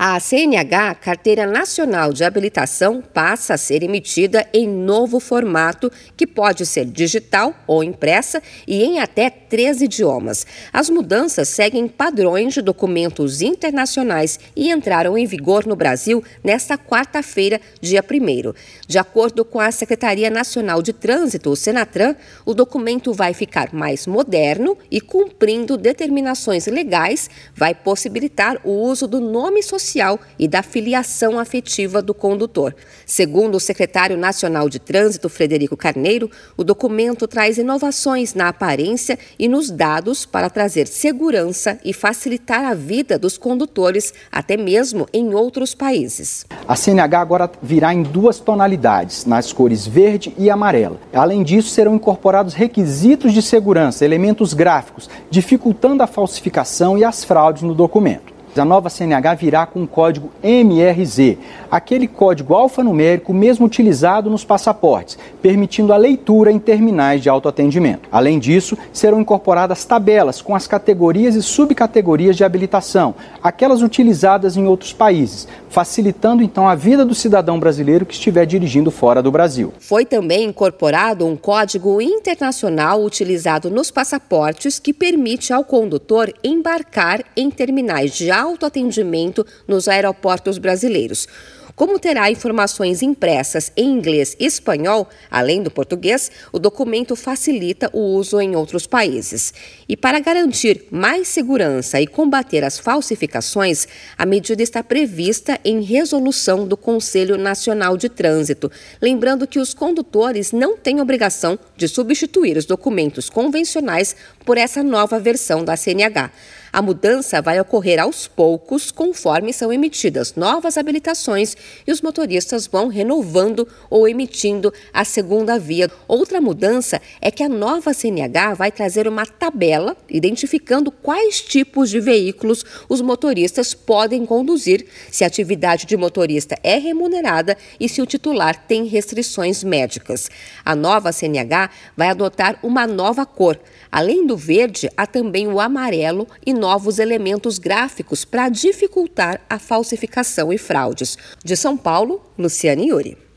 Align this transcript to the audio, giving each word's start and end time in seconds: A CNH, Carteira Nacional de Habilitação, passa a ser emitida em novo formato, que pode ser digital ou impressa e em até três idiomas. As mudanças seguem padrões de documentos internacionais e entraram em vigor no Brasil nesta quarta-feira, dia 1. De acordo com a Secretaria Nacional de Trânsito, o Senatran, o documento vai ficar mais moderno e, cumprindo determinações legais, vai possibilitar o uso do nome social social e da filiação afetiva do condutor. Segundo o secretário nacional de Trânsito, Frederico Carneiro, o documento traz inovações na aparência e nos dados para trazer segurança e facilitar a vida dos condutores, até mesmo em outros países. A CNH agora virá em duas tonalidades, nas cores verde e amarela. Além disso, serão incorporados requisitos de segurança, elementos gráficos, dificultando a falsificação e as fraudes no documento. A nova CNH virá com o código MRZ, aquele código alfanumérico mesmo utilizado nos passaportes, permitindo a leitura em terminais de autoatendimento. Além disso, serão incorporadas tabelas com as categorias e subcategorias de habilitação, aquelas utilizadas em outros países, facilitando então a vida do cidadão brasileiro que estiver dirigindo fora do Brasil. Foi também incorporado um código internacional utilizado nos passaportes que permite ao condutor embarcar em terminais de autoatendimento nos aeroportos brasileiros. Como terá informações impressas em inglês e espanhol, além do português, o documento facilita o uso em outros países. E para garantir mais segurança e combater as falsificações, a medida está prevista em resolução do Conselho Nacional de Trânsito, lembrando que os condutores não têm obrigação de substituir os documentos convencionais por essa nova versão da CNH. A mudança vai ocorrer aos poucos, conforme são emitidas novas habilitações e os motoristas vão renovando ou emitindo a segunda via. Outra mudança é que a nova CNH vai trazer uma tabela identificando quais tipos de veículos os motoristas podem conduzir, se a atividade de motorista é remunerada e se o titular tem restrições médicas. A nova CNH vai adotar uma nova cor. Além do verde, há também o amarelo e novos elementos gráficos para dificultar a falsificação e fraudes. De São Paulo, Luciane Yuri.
A 0.00 0.20
CNH, 0.20 0.94
Carteira 0.94 1.44
Nacional 1.44 2.12
de 2.12 2.22
Habilitação, 2.22 3.02
passa 3.02 3.54
a 3.54 3.58
ser 3.58 3.82
emitida 3.82 4.46
em 4.54 4.64
novo 4.68 5.18
formato, 5.18 5.90
que 6.16 6.24
pode 6.24 6.64
ser 6.66 6.84
digital 6.84 7.52
ou 7.66 7.82
impressa 7.82 8.40
e 8.64 8.84
em 8.84 9.00
até 9.00 9.28
três 9.28 9.82
idiomas. 9.82 10.46
As 10.72 10.88
mudanças 10.88 11.48
seguem 11.48 11.88
padrões 11.88 12.54
de 12.54 12.62
documentos 12.62 13.42
internacionais 13.42 14.38
e 14.54 14.70
entraram 14.70 15.18
em 15.18 15.26
vigor 15.26 15.66
no 15.66 15.74
Brasil 15.74 16.22
nesta 16.44 16.78
quarta-feira, 16.78 17.60
dia 17.80 18.00
1. 18.00 18.54
De 18.86 18.98
acordo 18.98 19.44
com 19.44 19.58
a 19.58 19.72
Secretaria 19.72 20.30
Nacional 20.30 20.80
de 20.80 20.92
Trânsito, 20.92 21.50
o 21.50 21.56
Senatran, 21.56 22.14
o 22.46 22.54
documento 22.54 23.12
vai 23.12 23.34
ficar 23.34 23.74
mais 23.74 24.06
moderno 24.06 24.78
e, 24.92 25.00
cumprindo 25.00 25.76
determinações 25.76 26.68
legais, 26.68 27.28
vai 27.52 27.74
possibilitar 27.74 28.60
o 28.62 28.70
uso 28.70 29.08
do 29.08 29.20
nome 29.20 29.60
social 29.60 29.87
social 29.88 30.20
e 30.38 30.46
da 30.46 30.62
filiação 30.62 31.38
afetiva 31.38 32.02
do 32.02 32.12
condutor. 32.12 32.74
Segundo 33.06 33.56
o 33.56 33.60
secretário 33.60 34.16
nacional 34.16 34.68
de 34.68 34.78
Trânsito, 34.78 35.28
Frederico 35.28 35.76
Carneiro, 35.76 36.30
o 36.56 36.62
documento 36.62 37.26
traz 37.26 37.56
inovações 37.56 38.34
na 38.34 38.48
aparência 38.48 39.18
e 39.38 39.48
nos 39.48 39.70
dados 39.70 40.26
para 40.26 40.50
trazer 40.50 40.86
segurança 40.86 41.78
e 41.84 41.92
facilitar 41.92 42.64
a 42.64 42.74
vida 42.74 43.18
dos 43.18 43.38
condutores, 43.38 44.12
até 44.30 44.56
mesmo 44.56 45.06
em 45.12 45.34
outros 45.34 45.74
países. 45.74 46.44
A 46.66 46.76
CNH 46.76 47.20
agora 47.20 47.50
virá 47.62 47.94
em 47.94 48.02
duas 48.02 48.38
tonalidades, 48.38 49.24
nas 49.24 49.52
cores 49.52 49.86
verde 49.86 50.34
e 50.36 50.50
amarela. 50.50 51.00
Além 51.12 51.42
disso, 51.42 51.70
serão 51.70 51.94
incorporados 51.94 52.54
requisitos 52.54 53.32
de 53.32 53.40
segurança, 53.40 54.04
elementos 54.04 54.52
gráficos, 54.52 55.08
dificultando 55.30 56.02
a 56.02 56.06
falsificação 56.06 56.98
e 56.98 57.04
as 57.04 57.24
fraudes 57.24 57.62
no 57.62 57.74
documento. 57.74 58.37
A 58.58 58.64
nova 58.64 58.90
CNH 58.90 59.34
virá 59.34 59.66
com 59.66 59.84
o 59.84 59.86
código 59.86 60.30
MRZ, 60.42 61.38
aquele 61.70 62.08
código 62.08 62.54
alfanumérico 62.54 63.32
mesmo 63.32 63.66
utilizado 63.66 64.28
nos 64.28 64.44
passaportes, 64.44 65.16
permitindo 65.40 65.92
a 65.92 65.96
leitura 65.96 66.50
em 66.50 66.58
terminais 66.58 67.22
de 67.22 67.28
autoatendimento. 67.28 68.08
Além 68.10 68.38
disso, 68.38 68.76
serão 68.92 69.20
incorporadas 69.20 69.84
tabelas 69.84 70.42
com 70.42 70.54
as 70.54 70.66
categorias 70.66 71.34
e 71.34 71.42
subcategorias 71.42 72.36
de 72.36 72.42
habilitação, 72.42 73.14
aquelas 73.42 73.80
utilizadas 73.80 74.56
em 74.56 74.66
outros 74.66 74.92
países, 74.92 75.46
facilitando 75.68 76.42
então 76.42 76.68
a 76.68 76.74
vida 76.74 77.04
do 77.04 77.14
cidadão 77.14 77.60
brasileiro 77.60 78.04
que 78.04 78.14
estiver 78.14 78.46
dirigindo 78.46 78.90
fora 78.90 79.22
do 79.22 79.30
Brasil. 79.30 79.72
Foi 79.78 80.04
também 80.04 80.46
incorporado 80.46 81.26
um 81.26 81.36
código 81.36 82.00
internacional 82.00 83.04
utilizado 83.04 83.70
nos 83.70 83.90
passaportes 83.90 84.78
que 84.78 84.92
permite 84.92 85.52
ao 85.52 85.62
condutor 85.62 86.32
embarcar 86.42 87.22
em 87.36 87.50
terminais 87.50 88.14
de 88.14 88.30
autoatendimento 88.30 88.47
nos 89.66 89.88
aeroportos 89.88 90.58
brasileiros. 90.58 91.26
Como 91.78 91.96
terá 91.96 92.28
informações 92.28 93.02
impressas 93.02 93.70
em 93.76 93.88
inglês 93.88 94.36
e 94.40 94.46
espanhol, 94.46 95.08
além 95.30 95.62
do 95.62 95.70
português, 95.70 96.28
o 96.52 96.58
documento 96.58 97.14
facilita 97.14 97.88
o 97.92 98.00
uso 98.00 98.40
em 98.40 98.56
outros 98.56 98.84
países. 98.84 99.54
E 99.88 99.96
para 99.96 100.18
garantir 100.18 100.86
mais 100.90 101.28
segurança 101.28 102.00
e 102.00 102.06
combater 102.08 102.64
as 102.64 102.80
falsificações, 102.80 103.86
a 104.16 104.26
medida 104.26 104.60
está 104.60 104.82
prevista 104.82 105.60
em 105.64 105.80
resolução 105.80 106.66
do 106.66 106.76
Conselho 106.76 107.38
Nacional 107.38 107.96
de 107.96 108.08
Trânsito, 108.08 108.72
lembrando 109.00 109.46
que 109.46 109.60
os 109.60 109.72
condutores 109.72 110.50
não 110.50 110.76
têm 110.76 111.00
obrigação 111.00 111.56
de 111.76 111.86
substituir 111.86 112.56
os 112.56 112.66
documentos 112.66 113.30
convencionais 113.30 114.16
por 114.44 114.58
essa 114.58 114.82
nova 114.82 115.20
versão 115.20 115.64
da 115.64 115.76
CNH. 115.76 116.32
A 116.72 116.82
mudança 116.82 117.40
vai 117.40 117.58
ocorrer 117.58 118.00
aos 118.00 118.28
poucos, 118.28 118.90
conforme 118.90 119.52
são 119.52 119.72
emitidas 119.72 120.34
novas 120.34 120.76
habilitações 120.76 121.56
e 121.86 121.92
os 121.92 122.02
motoristas 122.02 122.66
vão 122.66 122.88
renovando 122.88 123.66
ou 123.88 124.06
emitindo 124.06 124.72
a 124.92 125.04
segunda 125.04 125.58
via. 125.58 125.90
Outra 126.06 126.40
mudança 126.40 127.00
é 127.20 127.30
que 127.30 127.42
a 127.42 127.48
nova 127.48 127.94
CNH 127.94 128.54
vai 128.54 128.70
trazer 128.70 129.08
uma 129.08 129.24
tabela 129.24 129.96
identificando 130.08 130.90
quais 130.90 131.40
tipos 131.40 131.88
de 131.90 132.00
veículos 132.00 132.64
os 132.88 133.00
motoristas 133.00 133.72
podem 133.72 134.26
conduzir, 134.26 134.86
se 135.10 135.24
a 135.24 135.26
atividade 135.26 135.86
de 135.86 135.96
motorista 135.96 136.58
é 136.62 136.76
remunerada 136.76 137.56
e 137.80 137.88
se 137.88 138.02
o 138.02 138.06
titular 138.06 138.66
tem 138.66 138.84
restrições 138.84 139.64
médicas. 139.64 140.30
A 140.64 140.74
nova 140.74 141.12
CNH 141.12 141.70
vai 141.96 142.08
adotar 142.08 142.58
uma 142.62 142.86
nova 142.86 143.24
cor. 143.24 143.58
Além 143.90 144.26
do 144.26 144.36
verde, 144.36 144.90
há 144.96 145.06
também 145.06 145.48
o 145.48 145.60
amarelo 145.60 146.26
e 146.44 146.52
novos 146.58 146.98
elementos 146.98 147.58
gráficos 147.58 148.24
para 148.24 148.48
dificultar 148.48 149.40
a 149.48 149.58
falsificação 149.58 150.52
e 150.52 150.58
fraudes. 150.58 151.16
De 151.44 151.56
São 151.56 151.76
Paulo, 151.76 152.20
Luciane 152.36 152.88
Yuri. 152.88 153.27